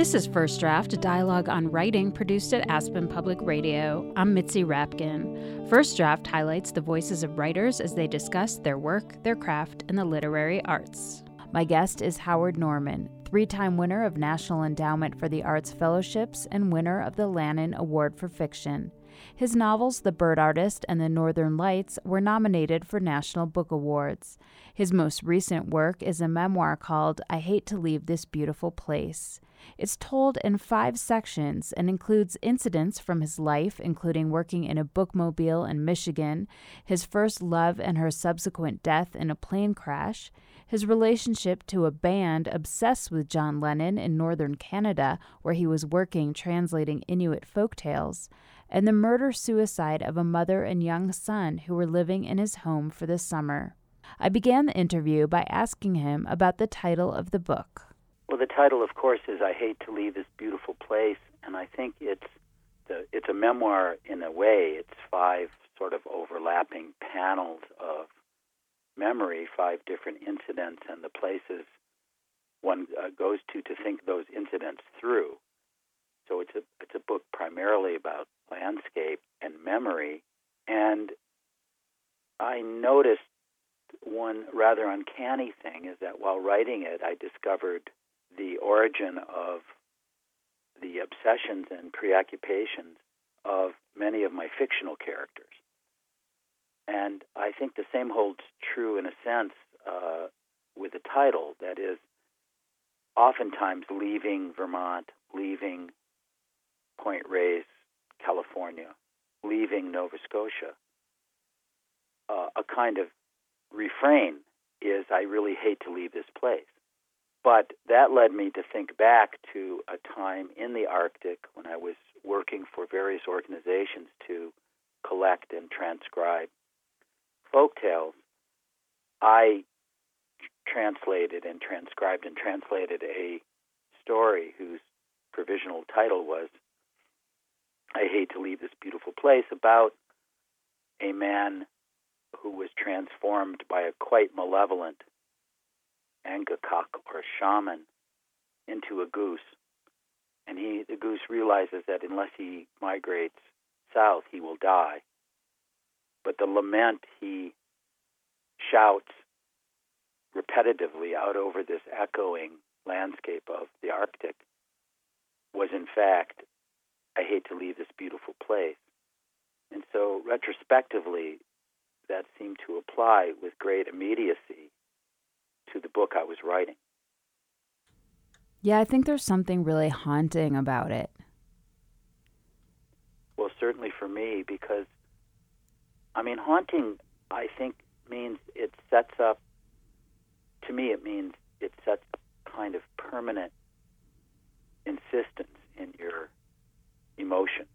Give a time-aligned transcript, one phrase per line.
[0.00, 4.10] This is First Draft, a dialogue on writing produced at Aspen Public Radio.
[4.16, 5.68] I'm Mitzi Rapkin.
[5.68, 9.98] First Draft highlights the voices of writers as they discuss their work, their craft, and
[9.98, 11.22] the literary arts.
[11.52, 16.46] My guest is Howard Norman, three time winner of National Endowment for the Arts Fellowships
[16.50, 18.92] and winner of the Lannan Award for Fiction.
[19.36, 24.38] His novels, The Bird Artist and The Northern Lights, were nominated for National Book Awards.
[24.72, 29.40] His most recent work is a memoir called I Hate to Leave This Beautiful Place.
[29.78, 34.84] It's told in five sections and includes incidents from his life, including working in a
[34.84, 36.48] bookmobile in Michigan,
[36.84, 40.30] his first love and her subsequent death in a plane crash,
[40.66, 45.84] his relationship to a band obsessed with John Lennon in northern Canada, where he was
[45.84, 48.28] working translating Inuit folk tales,
[48.68, 52.56] and the murder suicide of a mother and young son who were living in his
[52.56, 53.74] home for the summer.
[54.18, 57.89] I began the interview by asking him about the title of the book.
[58.30, 61.66] Well, the title, of course, is "I Hate to Leave This Beautiful Place," and I
[61.66, 62.28] think it's
[62.86, 64.76] the it's a memoir in a way.
[64.78, 68.06] It's five sort of overlapping panels of
[68.96, 71.66] memory, five different incidents, and the places
[72.60, 75.36] one uh, goes to to think those incidents through.
[76.28, 80.22] So it's a it's a book primarily about landscape and memory,
[80.68, 81.10] and
[82.38, 83.26] I noticed
[84.04, 87.90] one rather uncanny thing is that while writing it, I discovered
[88.36, 89.60] the origin of
[90.80, 92.96] the obsessions and preoccupations
[93.44, 95.46] of many of my fictional characters.
[96.88, 98.40] And I think the same holds
[98.74, 99.52] true in a sense
[99.86, 100.26] uh,
[100.76, 101.54] with the title.
[101.60, 101.98] That is,
[103.16, 105.90] oftentimes leaving Vermont, leaving
[106.98, 107.64] Point Reyes,
[108.24, 108.88] California,
[109.44, 110.74] leaving Nova Scotia,
[112.28, 113.06] uh, a kind of
[113.72, 114.36] refrain
[114.82, 116.66] is I really hate to leave this place.
[117.42, 121.76] But that led me to think back to a time in the Arctic when I
[121.76, 124.52] was working for various organizations to
[125.06, 126.48] collect and transcribe
[127.50, 128.14] folk tales.
[129.22, 129.64] I
[130.66, 133.40] translated and transcribed and translated a
[134.02, 134.80] story whose
[135.32, 136.48] provisional title was
[137.94, 139.92] I Hate to Leave This Beautiful Place about
[141.00, 141.66] a man
[142.38, 145.02] who was transformed by a quite malevolent
[146.26, 147.80] angakok or shaman
[148.66, 149.40] into a goose.
[150.46, 153.38] And he the goose realizes that unless he migrates
[153.94, 155.02] south he will die.
[156.24, 157.52] But the lament he
[158.70, 159.12] shouts
[160.36, 162.52] repetitively out over this echoing
[162.86, 164.36] landscape of the Arctic
[165.54, 166.42] was in fact
[167.16, 168.76] I hate to leave this beautiful place.
[169.72, 171.38] And so retrospectively
[172.08, 174.70] that seemed to apply with great immediacy
[175.72, 176.76] to the book I was writing.
[178.62, 181.10] Yeah, I think there's something really haunting about it.
[183.36, 184.86] Well, certainly for me, because,
[186.14, 186.98] I mean, haunting,
[187.30, 187.76] I think,
[188.10, 189.40] means it sets up,
[190.66, 192.02] to me, it means it sets
[192.44, 193.52] kind of permanent
[194.84, 196.28] insistence in your
[197.16, 197.68] emotions.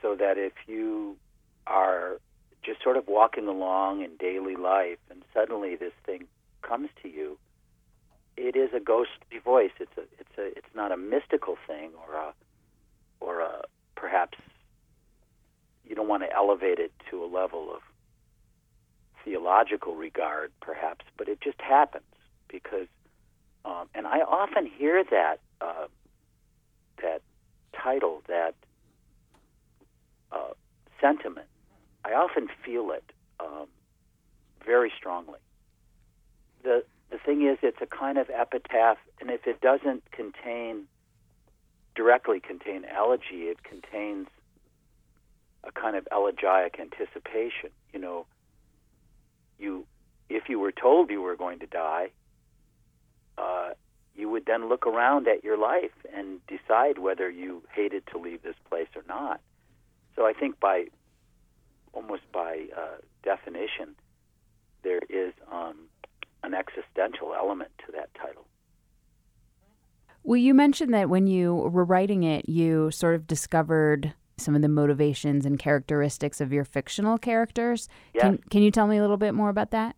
[0.00, 1.16] So that if you
[1.66, 2.20] are
[2.62, 6.26] just sort of walking along in daily life and suddenly this thing
[6.66, 7.38] comes to you,
[8.36, 9.70] it is a ghostly voice.
[9.80, 12.34] It's a it's a it's not a mystical thing or a
[13.20, 13.62] or a
[13.94, 14.38] perhaps
[15.84, 17.80] you don't want to elevate it to a level of
[19.24, 22.04] theological regard, perhaps, but it just happens
[22.48, 22.86] because,
[23.64, 25.86] um, and I often hear that uh,
[27.02, 27.22] that
[27.72, 28.54] title, that
[30.32, 30.50] uh,
[31.00, 31.46] sentiment.
[32.04, 33.04] I often feel it
[33.40, 33.66] um,
[34.64, 35.40] very strongly
[36.66, 40.86] the the thing is, it's a kind of epitaph, and if it doesn't contain
[41.94, 44.26] directly contain elegy, it contains
[45.64, 47.70] a kind of elegiac anticipation.
[47.92, 48.26] You know,
[49.58, 49.86] you
[50.28, 52.08] if you were told you were going to die,
[53.38, 53.70] uh,
[54.16, 58.42] you would then look around at your life and decide whether you hated to leave
[58.42, 59.40] this place or not.
[60.16, 60.86] So I think by
[61.92, 63.94] almost by uh, definition,
[64.82, 65.76] there is um,
[66.42, 68.46] an existential element to that title.
[70.26, 74.60] Well, you mentioned that when you were writing it, you sort of discovered some of
[74.60, 77.88] the motivations and characteristics of your fictional characters.
[78.12, 78.22] Yes.
[78.22, 79.94] Can, can you tell me a little bit more about that?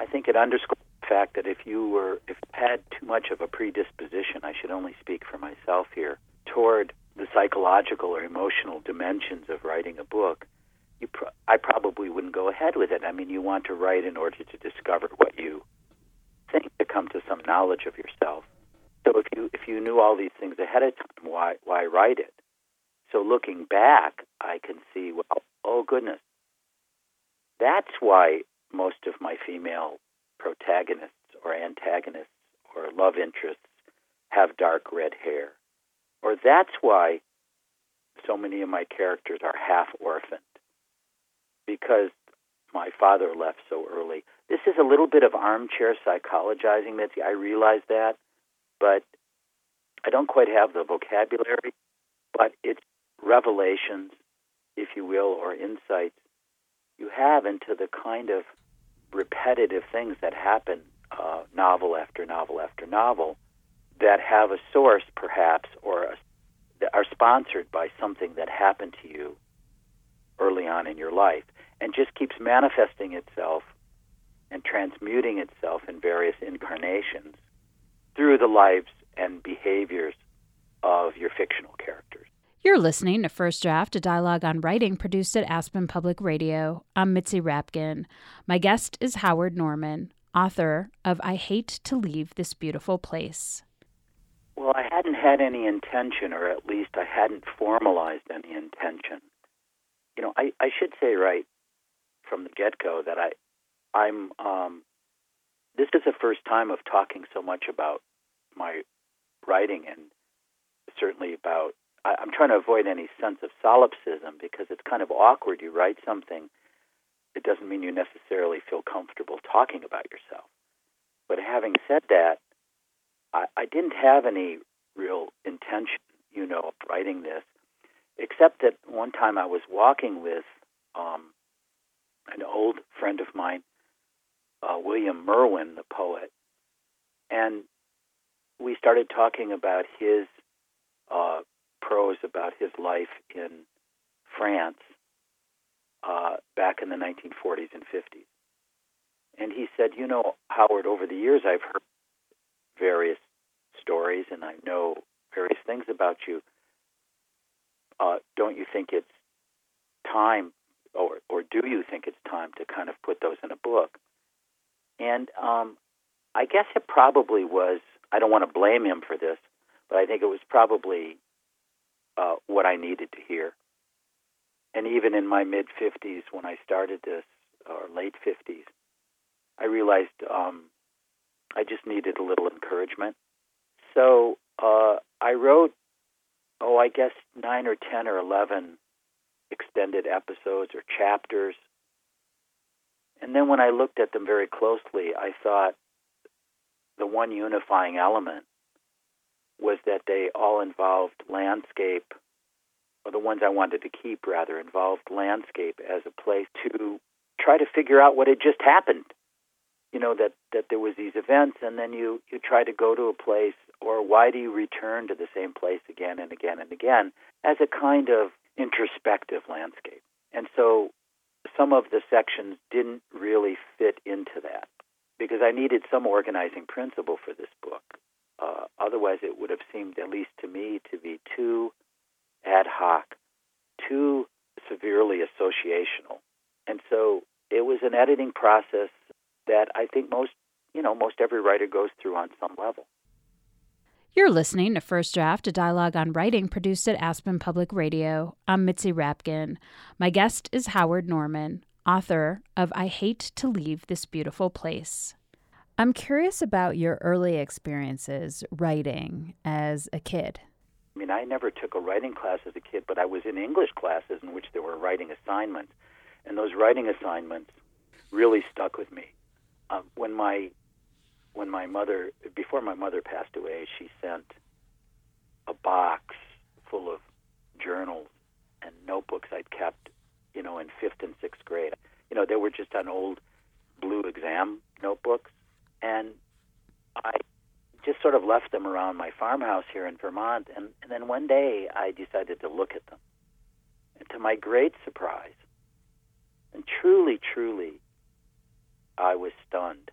[0.00, 3.28] I think it underscores the fact that if you were, if you had too much
[3.30, 8.80] of a predisposition, I should only speak for myself here, toward the psychological or emotional
[8.84, 10.44] dimensions of writing a book,
[11.00, 13.02] you pro- I probably wouldn't go ahead with it.
[13.04, 15.62] I mean, you want to write in order to discover what you
[16.50, 18.42] think to come to some knowledge of yourself.
[19.06, 22.18] So if you if you knew all these things ahead of time, why why write
[22.18, 22.34] it?
[23.12, 26.18] So looking back, I can see, well, oh goodness,
[27.60, 28.40] that's why
[28.72, 29.98] most of my female
[30.38, 31.14] protagonists
[31.44, 32.26] or antagonists
[32.74, 33.62] or love interests
[34.30, 35.52] have dark red hair.
[36.22, 37.20] Or that's why
[38.26, 40.40] so many of my characters are half orphaned
[41.66, 42.10] because
[42.74, 44.24] my father left so early.
[44.48, 47.22] This is a little bit of armchair psychologizing, Mitzi.
[47.24, 48.16] I realize that,
[48.80, 49.02] but
[50.04, 51.74] I don't quite have the vocabulary.
[52.32, 52.80] But it's
[53.22, 54.12] revelations,
[54.76, 56.14] if you will, or insights
[56.98, 58.44] you have into the kind of
[59.12, 60.80] repetitive things that happen
[61.10, 63.36] uh, novel after novel after novel
[64.00, 66.16] that have a source, perhaps, or a,
[66.80, 69.36] that are sponsored by something that happened to you
[70.38, 71.44] early on in your life,
[71.80, 73.62] and just keeps manifesting itself
[74.50, 77.36] and transmuting itself in various incarnations
[78.16, 78.86] through the lives
[79.16, 80.14] and behaviors
[80.82, 82.26] of your fictional characters.
[82.62, 86.84] You're listening to First Draft, a dialogue on writing produced at Aspen Public Radio.
[86.96, 88.06] I'm Mitzi Rapkin.
[88.46, 93.62] My guest is Howard Norman, author of I Hate to Leave This Beautiful Place.
[94.56, 99.20] Well, I hadn't had any intention, or at least I hadn't formalized any intention.
[100.16, 101.46] You know, I, I should say right
[102.28, 103.30] from the get go that I,
[103.96, 104.32] I'm.
[104.38, 104.82] Um,
[105.76, 108.02] this is the first time of talking so much about
[108.56, 108.82] my
[109.46, 110.10] writing and
[110.98, 111.72] certainly about
[112.04, 115.60] I, I'm trying to avoid any sense of solipsism because it's kind of awkward.
[115.60, 116.48] You write something,
[117.34, 120.48] it doesn't mean you necessarily feel comfortable talking about yourself.
[121.28, 122.36] But having said that,
[123.34, 124.58] I, I didn't have any
[124.96, 125.98] real intention,
[126.32, 127.42] you know, of writing this,
[128.16, 130.44] except that one time I was walking with
[130.94, 131.32] um,
[132.32, 133.62] an old friend of mine,
[134.68, 136.30] uh, William Merwin, the poet,
[137.30, 137.64] and
[138.58, 140.26] we started talking about his
[141.12, 141.40] uh,
[141.80, 143.50] prose about his life in
[144.36, 144.78] France
[146.02, 148.26] uh, back in the 1940s and 50s.
[149.38, 151.82] And he said, You know, Howard, over the years I've heard
[152.78, 153.18] various
[153.80, 154.96] stories and I know
[155.34, 156.42] various things about you.
[158.00, 159.06] Uh, don't you think it's
[160.10, 160.52] time,
[160.94, 163.98] or, or do you think it's time to kind of put those in a book?
[164.98, 165.76] And um,
[166.34, 167.80] I guess it probably was,
[168.12, 169.38] I don't want to blame him for this,
[169.88, 171.16] but I think it was probably
[172.16, 173.52] uh, what I needed to hear.
[174.74, 177.24] And even in my mid 50s, when I started this,
[177.68, 178.64] or late 50s,
[179.58, 180.64] I realized um,
[181.56, 183.16] I just needed a little encouragement.
[183.94, 185.72] So uh, I wrote,
[186.60, 188.76] oh, I guess nine or 10 or 11
[189.50, 191.54] extended episodes or chapters.
[193.20, 195.74] And then when I looked at them very closely, I thought
[196.98, 198.44] the one unifying element
[199.58, 202.12] was that they all involved landscape,
[203.04, 207.00] or the ones I wanted to keep rather involved landscape as a place to
[207.40, 209.04] try to figure out what had just happened.
[209.92, 212.94] You know that that there was these events, and then you you try to go
[212.94, 216.60] to a place, or why do you return to the same place again and again
[216.60, 217.12] and again
[217.44, 220.02] as a kind of introspective landscape.
[220.32, 220.90] And so
[221.56, 224.68] some of the sections didn't really fit into that
[225.18, 227.82] because I needed some organizing principle for this book.
[228.38, 231.72] Uh, otherwise, it would have seemed, at least to me, to be too
[232.44, 233.14] ad hoc,
[233.88, 234.26] too
[234.70, 236.18] severely associational.
[236.66, 238.90] And so it was an editing process
[239.46, 240.32] that I think most,
[240.74, 242.86] you know, most every writer goes through on some level.
[244.16, 248.34] You're listening to First Draft, a dialogue on writing produced at Aspen Public Radio.
[248.48, 249.58] I'm Mitzi Rapkin.
[249.98, 255.14] My guest is Howard Norman, author of I Hate to Leave This Beautiful Place.
[255.76, 260.40] I'm curious about your early experiences writing as a kid.
[260.96, 263.36] I mean, I never took a writing class as a kid, but I was in
[263.36, 265.74] English classes in which there were writing assignments.
[266.24, 267.50] And those writing assignments
[268.10, 269.12] really stuck with me.
[269.68, 270.52] Um, when my
[271.36, 274.32] when my mother before my mother passed away, she sent
[275.46, 276.14] a box
[276.68, 277.00] full of
[277.62, 278.08] journals
[278.62, 279.90] and notebooks I'd kept,
[280.34, 281.74] you know, in fifth and sixth grade.
[282.10, 283.20] You know, they were just on old
[283.80, 285.30] blue exam notebooks,
[285.82, 286.08] and
[287.04, 287.12] I
[287.84, 290.48] just sort of left them around my farmhouse here in Vermont.
[290.56, 292.98] And, and then one day I decided to look at them.
[293.98, 295.36] And to my great surprise,
[296.54, 297.80] and truly, truly,
[298.96, 299.90] I was stunned.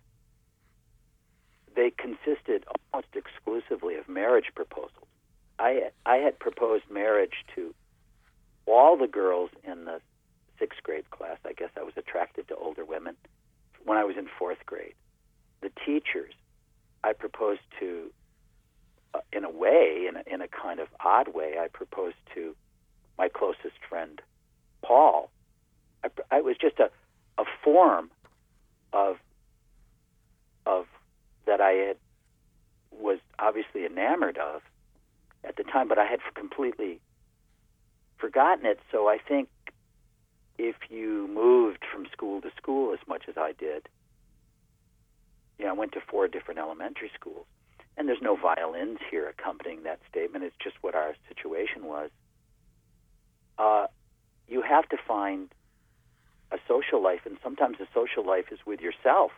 [1.74, 5.08] They consisted almost exclusively of marriage proposals.
[5.58, 7.74] I, I had proposed marriage to
[8.66, 10.00] all the girls in the
[10.58, 11.38] sixth grade class.
[11.44, 13.16] I guess I was attracted to older women
[13.84, 14.94] when I was in fourth grade
[15.64, 16.34] the teachers,
[17.02, 18.10] I proposed to
[19.14, 22.54] uh, in a way, in a, in a kind of odd way, I proposed to
[23.18, 24.20] my closest friend,
[24.82, 25.30] Paul.
[26.04, 26.90] I, I was just a,
[27.40, 28.10] a form
[28.92, 29.16] of
[30.66, 30.86] of
[31.46, 31.96] that I had
[32.90, 34.62] was obviously enamored of
[35.42, 37.00] at the time, but I had completely
[38.18, 38.78] forgotten it.
[38.90, 39.48] So I think
[40.58, 43.88] if you moved from school to school as much as I did,
[45.58, 47.46] you know, I went to four different elementary schools,
[47.96, 50.44] and there's no violins here accompanying that statement.
[50.44, 52.10] It's just what our situation was.
[53.58, 53.86] Uh,
[54.48, 55.48] you have to find
[56.50, 59.30] a social life, and sometimes the social life is with yourself,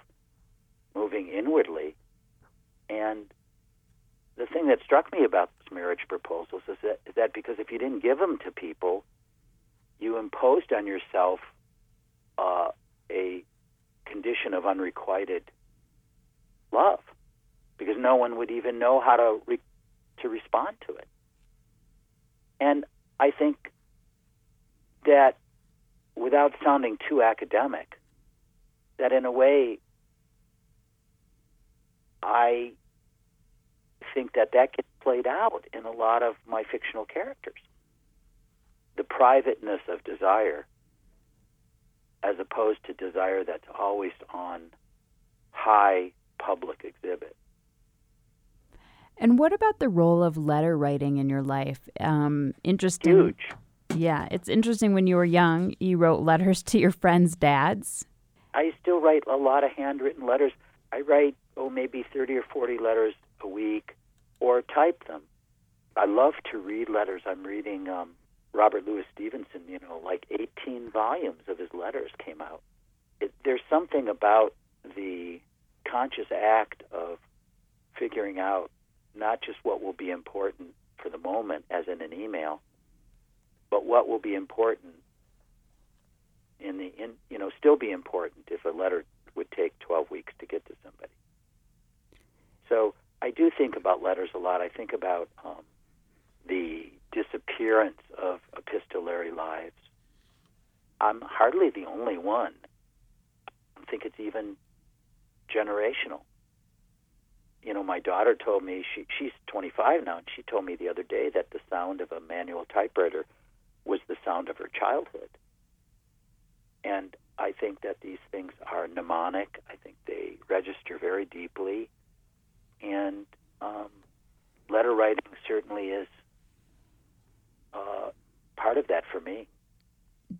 [0.96, 1.94] moving inwardly.
[2.88, 3.26] And
[4.36, 7.70] the thing that struck me about those marriage proposals is that, is that because if
[7.70, 9.04] you didn't give them to people,
[10.00, 11.40] you imposed on yourself
[12.38, 12.68] uh,
[13.10, 13.44] a
[14.04, 15.44] condition of unrequited
[16.72, 17.00] love,
[17.78, 19.58] because no one would even know how to re-
[20.22, 21.08] to respond to it.
[22.60, 22.84] And
[23.20, 23.72] I think
[25.04, 25.36] that,
[26.14, 27.98] without sounding too academic,
[28.98, 29.78] that in a way,
[32.26, 32.72] I
[34.12, 37.60] think that that gets played out in a lot of my fictional characters.
[38.96, 40.66] The privateness of desire,
[42.22, 44.62] as opposed to desire that's always on
[45.52, 47.36] high public exhibit.
[49.18, 51.88] And what about the role of letter writing in your life?
[52.00, 53.12] Um, interesting.
[53.14, 53.48] Huge.
[53.94, 54.92] Yeah, it's interesting.
[54.92, 58.04] When you were young, you wrote letters to your friends' dads.
[58.52, 60.52] I still write a lot of handwritten letters.
[60.92, 63.96] I write oh maybe thirty or forty letters a week
[64.40, 65.22] or type them.
[65.96, 67.22] I love to read letters.
[67.26, 68.10] I'm reading um,
[68.52, 69.62] Robert Louis Stevenson.
[69.68, 72.62] You know, like 18 volumes of his letters came out.
[73.20, 74.54] It, there's something about
[74.94, 75.40] the
[75.90, 77.18] conscious act of
[77.98, 78.70] figuring out
[79.14, 82.60] not just what will be important for the moment, as in an email,
[83.70, 84.94] but what will be important
[86.60, 90.32] in the in you know still be important if a letter would take 12 weeks
[90.38, 91.12] to get to somebody.
[92.68, 94.60] So I do think about letters a lot.
[94.60, 95.62] I think about um,
[96.48, 99.74] the disappearance of epistolary lives.
[101.00, 102.54] I'm hardly the only one.
[103.76, 104.56] I think it's even
[105.54, 106.20] generational.
[107.62, 110.88] You know, my daughter told me she she's 25 now, and she told me the
[110.88, 113.26] other day that the sound of a manual typewriter
[113.84, 115.28] was the sound of her childhood.
[116.84, 119.62] And I think that these things are mnemonic.
[119.68, 121.88] I think they register very deeply
[122.82, 123.26] and
[123.60, 123.88] um,
[124.68, 126.08] letter writing certainly is
[127.72, 128.10] uh,
[128.56, 129.48] part of that for me.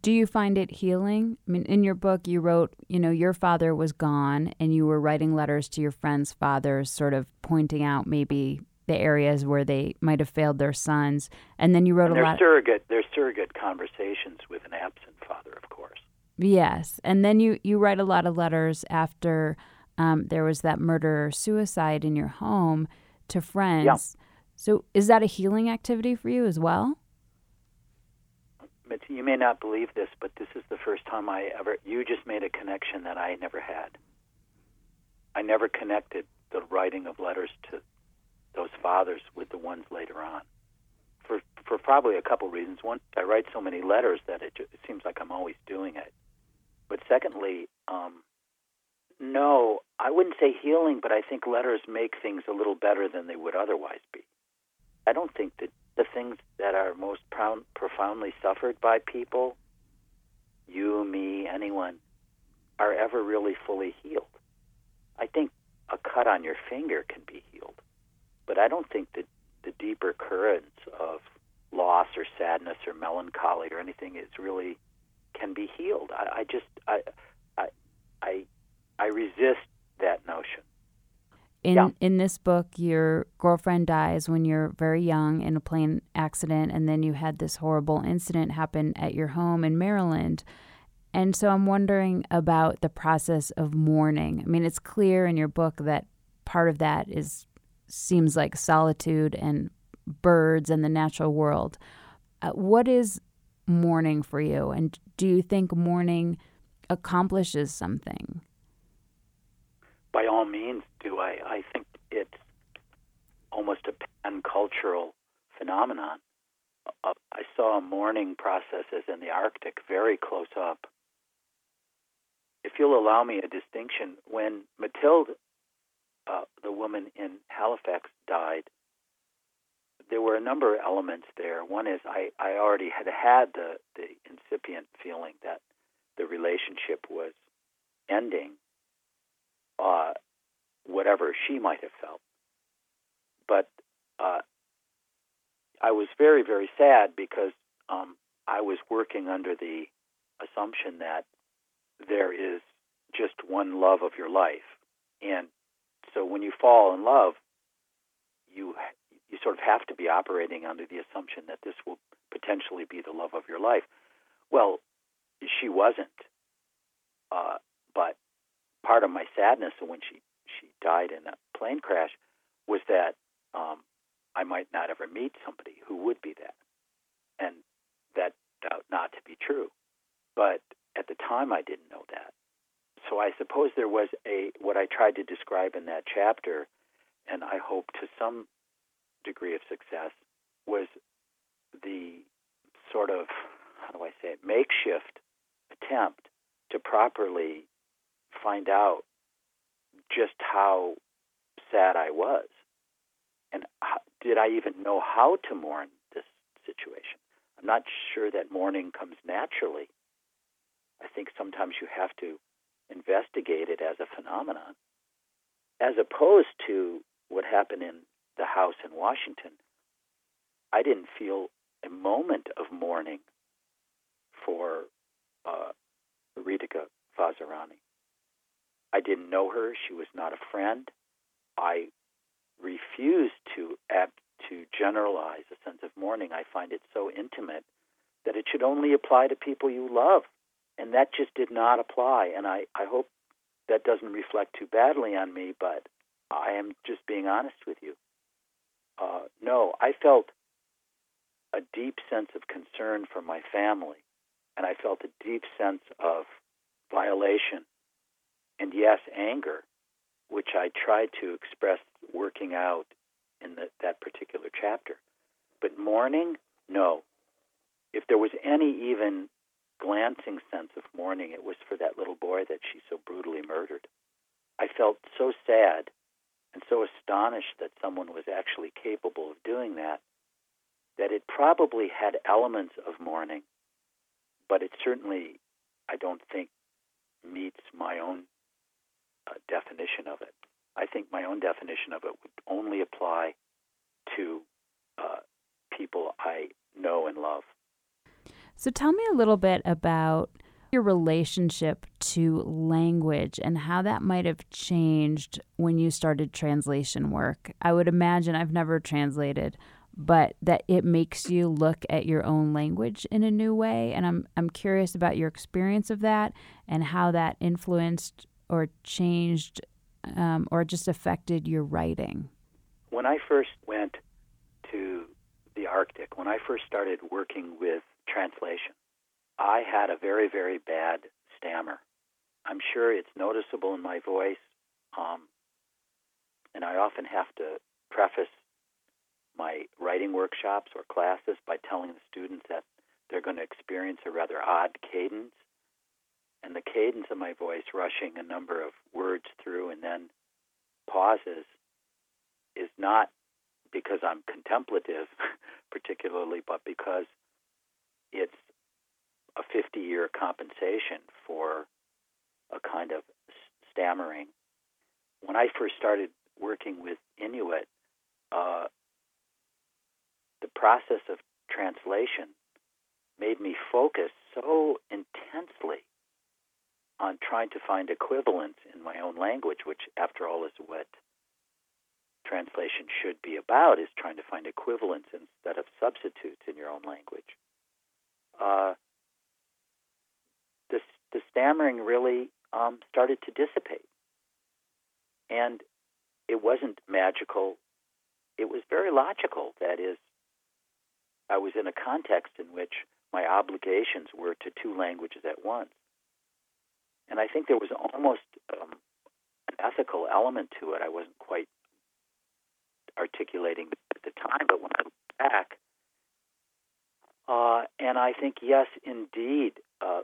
[0.03, 1.39] Do you find it healing?
[1.47, 4.85] I mean, in your book, you wrote, you know, your father was gone, and you
[4.85, 9.65] were writing letters to your friends' fathers, sort of pointing out maybe the areas where
[9.65, 12.39] they might have failed their sons, and then you wrote and a lot.
[12.39, 15.99] Surrogate, there's surrogate conversations with an absent father, of course.
[16.37, 19.57] Yes, and then you you write a lot of letters after
[19.99, 22.89] um, there was that murder or suicide in your home
[23.29, 23.85] to friends.
[23.87, 23.97] Yeah.
[24.57, 26.99] So is that a healing activity for you as well?
[29.09, 31.77] you may not believe this, but this is the first time I ever.
[31.85, 33.97] You just made a connection that I never had.
[35.35, 37.81] I never connected the writing of letters to
[38.55, 40.43] those fathers with the ones later on.
[41.25, 42.79] For for probably a couple reasons.
[42.83, 45.97] One, I write so many letters that it, just, it seems like I'm always doing
[45.97, 46.13] it.
[46.89, 48.23] But secondly, um,
[49.21, 53.27] no, I wouldn't say healing, but I think letters make things a little better than
[53.27, 54.21] they would otherwise be.
[55.07, 57.23] I don't think that the things that are most
[57.75, 59.57] profoundly suffered by people,
[60.69, 61.97] you, me, anyone,
[62.79, 64.27] are ever really fully healed.
[65.19, 65.51] I think
[65.89, 67.81] a cut on your finger can be healed,
[68.47, 69.27] but I don't think that
[69.63, 71.21] the deeper currents of
[71.73, 74.77] loss or sadness or melancholy or anything is really
[75.35, 76.11] can be healed.
[76.15, 77.01] I, I just I
[77.57, 77.69] I
[78.23, 78.45] I
[78.99, 79.67] I resist
[80.01, 80.63] that notion.
[81.63, 81.91] In Yeah.
[82.01, 86.89] in this book, your girlfriend dies when you're very young in a plane accident, and
[86.89, 90.45] then you had this horrible incident happen at your home in Maryland.
[91.13, 94.43] And so I'm wondering about the process of mourning.
[94.45, 96.07] I mean, it's clear in your book that
[96.45, 97.47] part of that is
[97.89, 99.71] seems like solitude and
[100.23, 101.79] birds and the natural world.
[102.43, 103.21] Uh, what is
[103.67, 106.37] mourning for you, and do you think mourning
[106.91, 108.41] accomplishes something?
[110.17, 111.37] By all means, do I?
[111.45, 112.31] I think it's
[113.53, 115.15] almost a pan cultural
[115.59, 116.21] phenomenon.
[117.05, 120.87] Uh, I saw mourning processes in the Arctic very close up.
[122.65, 125.37] If you'll allow me a distinction, when Mathilde,
[126.27, 128.63] uh, the woman in Halifax, died,
[130.09, 131.63] there were a number of elements there.
[131.63, 135.61] One is I, I already had had the, the incipient feeling that
[136.17, 137.35] the relationship was
[138.09, 138.53] ending,
[141.07, 142.21] whatever she might have felt.
[143.47, 143.69] But
[144.19, 144.41] uh,
[145.81, 147.53] I was very, very sad because
[147.89, 148.17] um,
[148.49, 149.85] I was working under the
[150.43, 151.25] assumption that
[152.09, 152.61] there is
[153.17, 154.67] just one love of your life.
[155.23, 155.47] And
[156.13, 157.35] so when you fall in love,
[158.53, 158.75] you
[159.31, 161.99] you sort of have to be operating under the assumption that this will
[162.31, 163.83] potentially be the love of your life.
[164.53, 164.79] Well,
[165.61, 166.15] she wasn't.
[167.33, 167.57] Uh,
[167.93, 168.17] but
[168.85, 170.21] part of my sadness when she
[170.61, 172.11] she died in a plane crash
[172.67, 173.15] was that
[173.55, 173.79] um,
[174.35, 176.55] I might not ever meet somebody who would be that,
[177.39, 177.57] and
[178.17, 178.33] that
[178.73, 179.69] out not to be true.
[180.35, 180.61] But
[180.97, 182.33] at the time, I didn't know that.
[183.09, 186.67] So I suppose there was a what I tried to describe in that chapter,
[187.31, 188.47] and I hope to some
[189.25, 190.11] degree of success
[190.67, 190.87] was
[191.83, 192.23] the
[192.93, 193.27] sort of
[193.81, 195.21] how do I say it makeshift
[195.71, 196.29] attempt
[196.71, 197.67] to properly
[198.43, 199.03] find out
[200.15, 200.95] just how
[201.71, 202.47] sad I was
[203.53, 206.25] and how, did I even know how to mourn this
[206.65, 207.19] situation.
[207.59, 207.83] I'm not
[208.15, 209.89] sure that mourning comes naturally.
[211.03, 212.39] I think sometimes you have to
[212.91, 214.75] investigate it as a phenomenon,
[215.81, 218.03] as opposed to what happened in
[218.37, 219.53] the house in Washington,
[220.73, 221.49] I didn't feel
[221.85, 223.21] a moment of mourning
[224.45, 224.85] for
[225.45, 225.73] uh,
[226.39, 226.87] Reetika
[227.19, 227.81] Vazirani.
[228.97, 229.75] I didn't know her.
[229.87, 230.89] She was not a friend.
[231.59, 231.89] I
[232.63, 233.77] refuse to
[234.51, 236.31] to generalize a sense of mourning.
[236.33, 237.65] I find it so intimate
[238.25, 240.23] that it should only apply to people you love,
[240.79, 242.33] and that just did not apply.
[242.37, 243.09] And I, I hope
[243.69, 245.87] that doesn't reflect too badly on me, but
[246.31, 247.95] I am just being honest with you
[248.99, 250.27] uh, no, I felt
[251.55, 253.99] a deep sense of concern for my family,
[254.57, 256.25] and I felt a deep sense of
[256.91, 257.65] violation,
[258.59, 259.65] and yes, anger,
[260.29, 261.79] which I tried to express
[262.13, 262.87] working out
[263.41, 264.97] in the, that particular chapter.
[265.61, 266.37] But mourning,
[266.69, 267.03] no.
[267.93, 269.29] If there was any even
[269.81, 273.87] glancing sense of mourning, it was for that little boy that she so brutally murdered.
[274.59, 275.91] I felt so sad
[276.55, 280.01] and so astonished that someone was actually capable of doing that
[280.99, 283.43] that it probably had elements of mourning,
[284.49, 285.41] but it certainly,
[285.91, 286.49] I don't think,
[287.23, 288.23] meets my own
[289.27, 290.35] uh, definition of it.
[290.77, 293.33] I think my own definition of it would only apply
[294.17, 294.43] to
[294.99, 295.21] uh,
[295.77, 297.43] people I know and love.
[298.57, 300.31] So tell me a little bit about
[300.73, 307.53] your relationship to language and how that might have changed when you started translation work.
[307.63, 309.57] I would imagine I've never translated,
[309.97, 314.05] but that it makes you look at your own language in a new way and
[314.07, 316.33] I'm I'm curious about your experience of that
[316.69, 319.61] and how that influenced or changed
[320.17, 322.29] um, or just affected your writing.
[322.91, 323.97] When I first went
[324.71, 325.05] to
[325.55, 328.73] the Arctic, when I first started working with translation,
[329.39, 331.01] I had a very, very bad
[331.37, 331.79] stammer.
[332.47, 334.37] I'm sure it's noticeable in my voice,
[334.97, 335.23] um,
[336.55, 337.59] and I often have to
[337.91, 338.31] preface
[339.37, 342.65] my writing workshops or classes by telling the students that
[343.11, 345.33] they're going to experience a rather odd cadence.
[346.47, 350.09] And the cadence of my voice, rushing a number of words through and then
[350.89, 351.45] pauses,
[352.55, 353.09] is not
[353.73, 355.09] because I'm contemplative,
[355.73, 357.07] particularly, but because
[358.13, 358.37] it's
[359.37, 361.67] a 50 year compensation for
[362.55, 363.03] a kind of
[363.73, 364.29] stammering.
[365.23, 367.67] When I first started working with Inuit,
[368.31, 368.67] uh,
[370.43, 371.19] the process of
[371.51, 372.39] translation
[373.19, 375.83] made me focus so intensely
[376.99, 380.87] on trying to find equivalents in my own language, which, after all, is what
[382.27, 386.83] translation should be about, is trying to find equivalents instead of substitutes in your own
[386.83, 387.37] language.
[388.41, 388.75] Uh,
[390.71, 390.81] the,
[391.13, 393.87] the stammering really um, started to dissipate.
[395.31, 395.61] And
[396.29, 397.57] it wasn't magical,
[398.39, 399.55] it was very logical.
[399.61, 399.97] That is,
[401.31, 402.73] I was in a context in which
[403.13, 405.71] my obligations were to two languages at once.
[407.09, 408.71] And I think there was almost um,
[409.49, 410.83] an ethical element to it.
[410.85, 411.49] I wasn't quite
[412.99, 415.59] articulating at the time, but when I look back,
[417.29, 420.03] uh, and I think, yes, indeed, uh,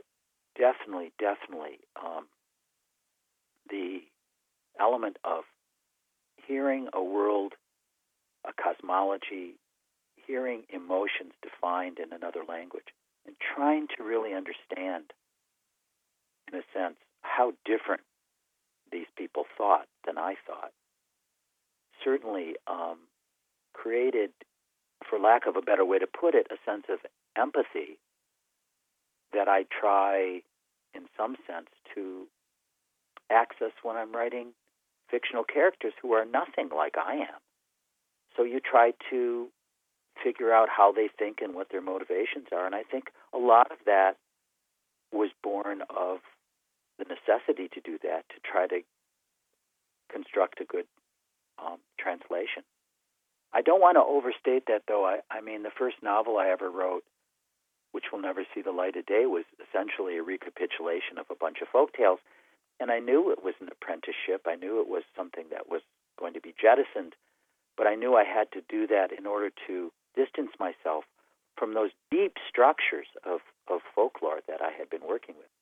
[0.58, 2.26] definitely, definitely um,
[3.70, 4.00] the
[4.80, 5.44] element of
[6.46, 7.52] hearing a world,
[8.44, 9.54] a cosmology,
[10.26, 12.86] hearing emotions defined in another language
[13.26, 15.12] and trying to really understand,
[16.52, 18.02] in a sense, how different
[18.90, 20.72] these people thought than I thought,
[22.04, 22.98] certainly um,
[23.72, 24.30] created,
[25.08, 26.98] for lack of a better way to put it, a sense of
[27.36, 27.98] empathy
[29.32, 30.42] that I try,
[30.94, 32.26] in some sense, to
[33.30, 34.48] access when I'm writing
[35.10, 37.40] fictional characters who are nothing like I am.
[38.36, 39.48] So you try to
[40.22, 42.66] figure out how they think and what their motivations are.
[42.66, 44.16] And I think a lot of that
[45.12, 46.18] was born of
[47.02, 48.80] the necessity to do that, to try to
[50.10, 50.86] construct a good
[51.58, 52.62] um, translation.
[53.52, 55.04] I don't want to overstate that, though.
[55.04, 57.04] I, I mean, the first novel I ever wrote,
[57.92, 61.58] which will never see the light of day, was essentially a recapitulation of a bunch
[61.60, 62.20] of folk tales.
[62.80, 64.46] And I knew it was an apprenticeship.
[64.46, 65.82] I knew it was something that was
[66.18, 67.14] going to be jettisoned.
[67.76, 71.04] But I knew I had to do that in order to distance myself
[71.56, 75.52] from those deep structures of, of folklore that I had been working with.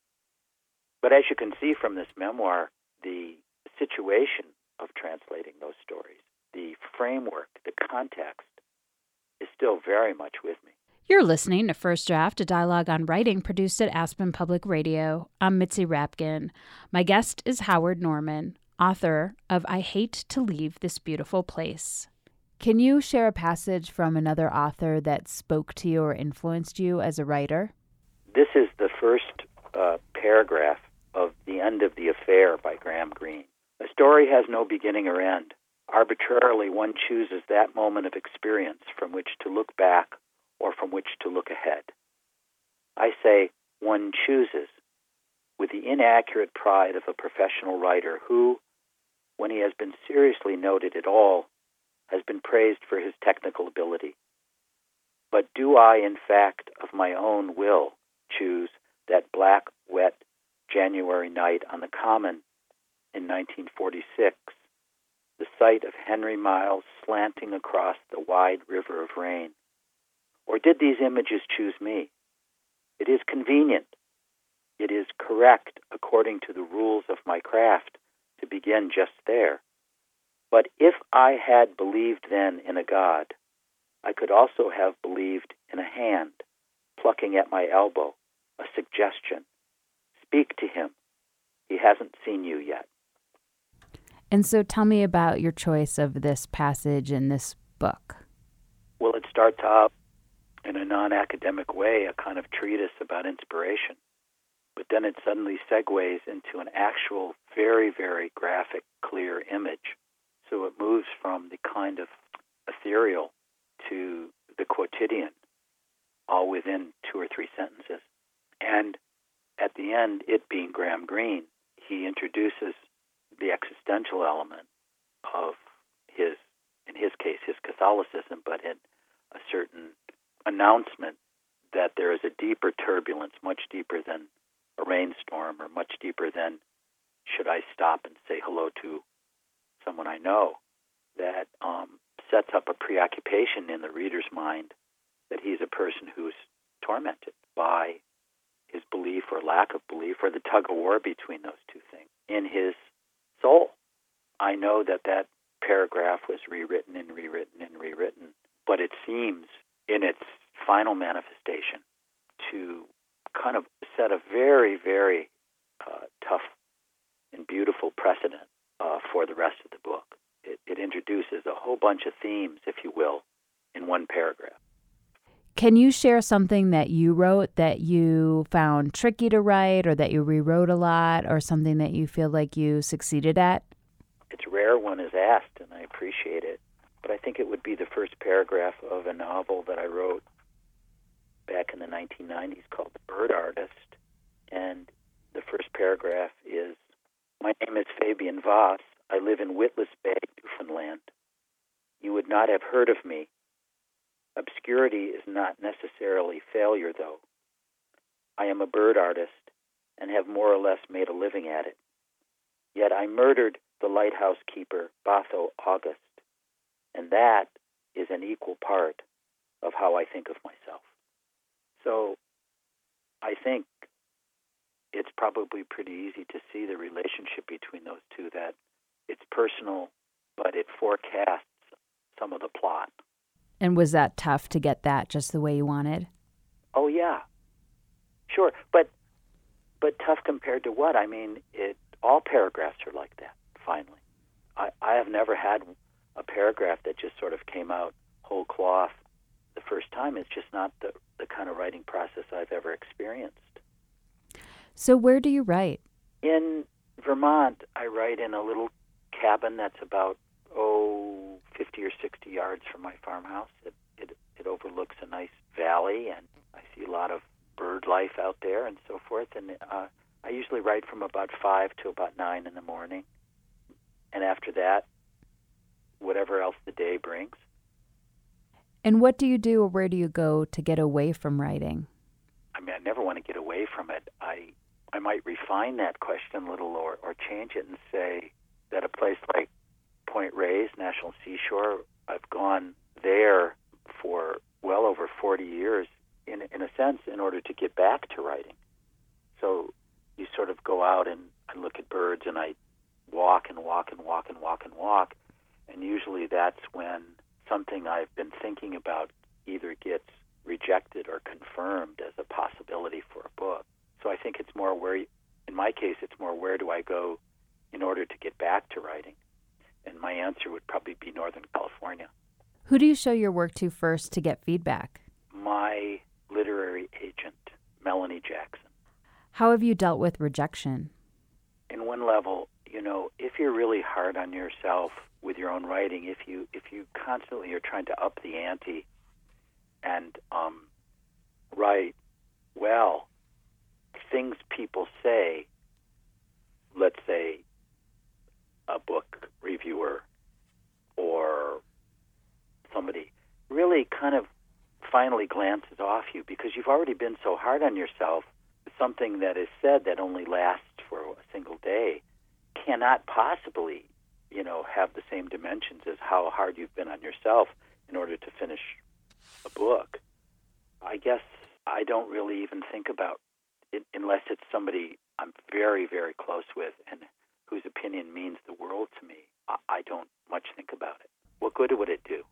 [1.01, 2.69] But as you can see from this memoir,
[3.03, 3.35] the
[3.79, 4.45] situation
[4.79, 6.21] of translating those stories,
[6.53, 8.47] the framework, the context,
[9.39, 10.71] is still very much with me.
[11.07, 15.29] You're listening to First Draft, a dialogue on writing produced at Aspen Public Radio.
[15.41, 16.51] I'm Mitzi Rapkin.
[16.91, 22.07] My guest is Howard Norman, author of I Hate to Leave This Beautiful Place.
[22.59, 27.01] Can you share a passage from another author that spoke to you or influenced you
[27.01, 27.73] as a writer?
[28.35, 29.23] This is the first
[29.73, 30.77] uh, paragraph
[31.13, 33.45] of The End of the Affair by Graham Greene.
[33.81, 35.53] A story has no beginning or end.
[35.93, 40.09] Arbitrarily, one chooses that moment of experience from which to look back
[40.59, 41.83] or from which to look ahead.
[42.95, 44.69] I say one chooses
[45.57, 48.59] with the inaccurate pride of a professional writer who,
[49.37, 51.47] when he has been seriously noted at all,
[52.07, 54.15] has been praised for his technical ability.
[55.31, 57.93] But do I, in fact, of my own will,
[58.37, 58.69] choose
[59.07, 60.15] that black, wet
[60.73, 62.41] January night on the Common
[63.13, 64.35] in 1946,
[65.39, 69.51] the sight of Henry Miles slanting across the wide river of rain?
[70.45, 72.09] Or did these images choose me?
[72.99, 73.87] It is convenient.
[74.79, 77.97] It is correct according to the rules of my craft
[78.39, 79.61] to begin just there.
[80.49, 83.27] But if I had believed then in a God,
[84.03, 86.31] I could also have believed in a hand
[86.99, 88.15] plucking at my elbow,
[88.59, 89.45] a suggestion.
[90.31, 90.91] Speak to him.
[91.67, 92.87] He hasn't seen you yet.
[94.31, 98.15] And so tell me about your choice of this passage in this book.
[98.99, 99.91] Well, it starts out
[100.63, 103.95] in a non academic way, a kind of treatise about inspiration.
[104.75, 109.97] But then it suddenly segues into an actual, very, very graphic, clear image
[110.51, 112.07] so it moves from the kind of
[112.67, 113.31] ethereal
[113.89, 115.31] to the quotidian,
[116.27, 118.03] all within two or three sentences.
[118.59, 118.97] And
[119.63, 121.45] at the end, it being Graham Greene,
[121.75, 122.73] he introduces
[123.39, 124.67] the existential element
[125.33, 125.53] of
[126.07, 126.35] his,
[126.87, 128.75] in his case, his Catholicism, but in
[129.33, 129.91] a certain
[130.45, 131.17] announcement
[131.73, 134.27] that there is a deeper turbulence, much deeper than
[134.79, 136.59] a rainstorm, or much deeper than
[137.23, 138.99] should I stop and say hello to
[139.85, 140.55] someone I know?
[141.17, 144.73] that um, sets up a preoccupation in the reader's mind
[145.29, 146.33] that he's a person who's
[146.85, 147.95] tormented by
[148.71, 152.09] his belief or lack of belief or the tug of war between those two things
[152.29, 152.73] in his
[153.41, 153.71] soul.
[154.39, 155.27] I know that that
[155.65, 158.29] paragraph was rewritten and rewritten and rewritten,
[158.65, 159.45] but it seems
[159.87, 160.23] in its
[160.65, 161.81] final manifestation
[162.51, 162.85] to
[163.41, 163.65] kind of
[163.97, 165.29] set a very, very
[165.85, 166.41] uh, tough
[167.33, 168.47] and beautiful precedent
[168.79, 170.03] uh, for the rest of the book.
[170.43, 173.23] It, it introduces a whole bunch of themes, if you will,
[173.75, 174.60] in one paragraph.
[175.61, 180.11] Can you share something that you wrote that you found tricky to write or that
[180.11, 183.61] you rewrote a lot or something that you feel like you succeeded at?
[184.31, 186.59] It's rare one is asked, and I appreciate it.
[187.03, 190.23] But I think it would be the first paragraph of a novel that I wrote
[191.45, 193.69] back in the 1990s called The Bird Artist.
[194.51, 194.89] And
[195.35, 196.75] the first paragraph is
[197.39, 198.79] my name is Fabian Vas.
[199.11, 201.01] I live in Witless Bay, Newfoundland.
[202.01, 203.27] You would not have heard of me.
[204.37, 207.19] Obscurity is not necessarily failure, though.
[208.37, 209.31] I am a bird artist
[209.99, 211.77] and have more or less made a living at it.
[212.73, 215.99] Yet I murdered the lighthouse keeper, Botho August,
[216.95, 217.45] and that
[217.95, 219.01] is an equal part
[219.61, 220.81] of how I think of myself.
[221.83, 222.15] So
[223.21, 223.65] I think
[224.93, 228.55] it's probably pretty easy to see the relationship between those two that
[229.07, 229.89] it's personal,
[230.37, 231.45] but it forecasts
[232.19, 232.89] some of the plot.
[233.61, 236.07] And was that tough to get that just the way you wanted?
[236.73, 237.19] Oh yeah,
[238.27, 238.51] sure.
[238.73, 238.89] But
[239.79, 240.95] but tough compared to what?
[240.95, 243.35] I mean, it all paragraphs are like that.
[243.63, 243.99] Finally,
[244.57, 245.61] I I have never had
[246.15, 247.93] a paragraph that just sort of came out
[248.23, 248.91] whole cloth
[249.53, 250.17] the first time.
[250.17, 253.37] It's just not the the kind of writing process I've ever experienced.
[254.73, 255.81] So where do you write?
[256.23, 256.63] In
[257.05, 258.69] Vermont, I write in a little
[259.11, 260.30] cabin that's about 50 or
[262.01, 263.49] 60 yards from my farmhouse.
[263.65, 267.21] It, it, it overlooks a nice valley, and I see a lot of
[267.57, 269.27] bird life out there and so forth.
[269.35, 269.87] And uh,
[270.23, 273.03] I usually write from about 5 to about 9 in the morning.
[274.13, 274.87] And after that,
[275.99, 277.35] whatever else the day brings.
[278.83, 281.85] And what do you do or where do you go to get away from writing?
[282.55, 284.09] I mean, I never want to get away from it.
[284.19, 284.51] I
[284.93, 288.31] I might refine that question a little or, or change it and say
[288.71, 289.49] that a place like
[290.05, 293.55] Point Reyes National Seashore, I've gone there
[294.01, 295.87] for well over 40 years,
[296.27, 298.53] in, in a sense, in order to get back to writing.
[299.39, 299.73] So
[300.17, 302.53] you sort of go out and I look at birds and I
[303.11, 305.15] walk and walk and walk and walk and walk.
[305.71, 307.01] And usually that's when
[307.49, 309.11] something I've been thinking about
[309.47, 310.07] either gets
[310.45, 313.65] rejected or confirmed as a possibility for a book.
[314.01, 317.19] So I think it's more where, in my case, it's more where do I go
[317.73, 319.13] in order to get back to writing?
[319.85, 322.07] And my answer would probably be Northern California.
[322.65, 325.01] Who do you show your work to first to get feedback?
[325.33, 327.49] My literary agent,
[327.83, 328.67] Melanie Jackson.
[329.31, 330.89] How have you dealt with rejection?
[331.69, 334.91] In one level, you know, if you're really hard on yourself
[335.21, 338.85] with your own writing, if you if you constantly are trying to up the ante
[339.83, 340.67] and um,
[341.55, 341.95] write
[342.55, 343.07] well,
[344.11, 345.47] things people say,
[346.77, 347.39] let's say
[348.67, 350.03] a book reviewer
[350.97, 351.61] or
[352.73, 353.11] somebody,
[353.49, 354.25] really kind of
[354.91, 358.23] finally glances off you because you've already been so hard on yourself.
[358.77, 362.01] Something that is said that only lasts for a single day
[362.65, 363.85] cannot possibly,
[364.29, 367.47] you know, have the same dimensions as how hard you've been on yourself
[367.89, 368.61] in order to finish
[369.45, 369.99] a book.
[370.81, 371.21] I guess
[371.67, 373.19] I don't really even think about
[373.71, 377.01] it unless it's somebody I'm very, very close with and
[377.51, 379.27] whose opinion means the world to me.
[379.47, 381.09] I, I don't much think about it.
[381.39, 382.23] What good would it do?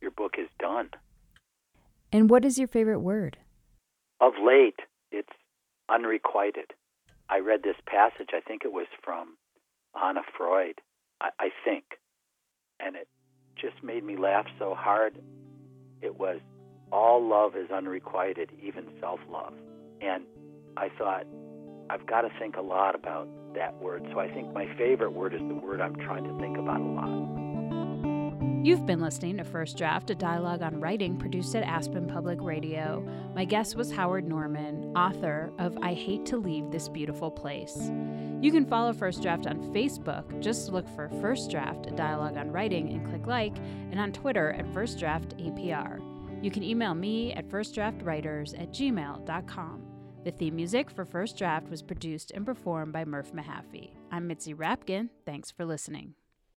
[0.00, 0.90] Your book is done.
[2.12, 3.36] And what is your favorite word?
[4.20, 4.78] Of late,
[5.10, 5.32] it's
[5.88, 6.72] unrequited.
[7.28, 9.36] I read this passage, I think it was from
[10.00, 10.80] Anna Freud,
[11.20, 11.84] I, I think,
[12.78, 13.08] and it
[13.56, 15.18] just made me laugh so hard.
[16.02, 16.40] It was,
[16.92, 19.54] all love is unrequited, even self love.
[20.00, 20.24] And
[20.76, 21.26] I thought,
[21.88, 24.06] I've got to think a lot about that word.
[24.12, 26.84] So I think my favorite word is the word I'm trying to think about a
[26.84, 27.44] lot.
[28.64, 33.06] You've been listening to First Draft, a dialogue on writing produced at Aspen Public Radio.
[33.34, 37.76] My guest was Howard Norman, author of I Hate to Leave This Beautiful Place.
[38.40, 40.40] You can follow First Draft on Facebook.
[40.40, 43.54] Just look for First Draft, a dialogue on writing, and click like,
[43.90, 46.00] and on Twitter at First Draft APR.
[46.42, 49.93] You can email me at firstdraftwriters at gmail.com.
[50.24, 53.90] The theme music for First Draft was produced and performed by Murph Mahaffey.
[54.10, 55.10] I'm Mitzi Rapkin.
[55.26, 56.14] Thanks for listening.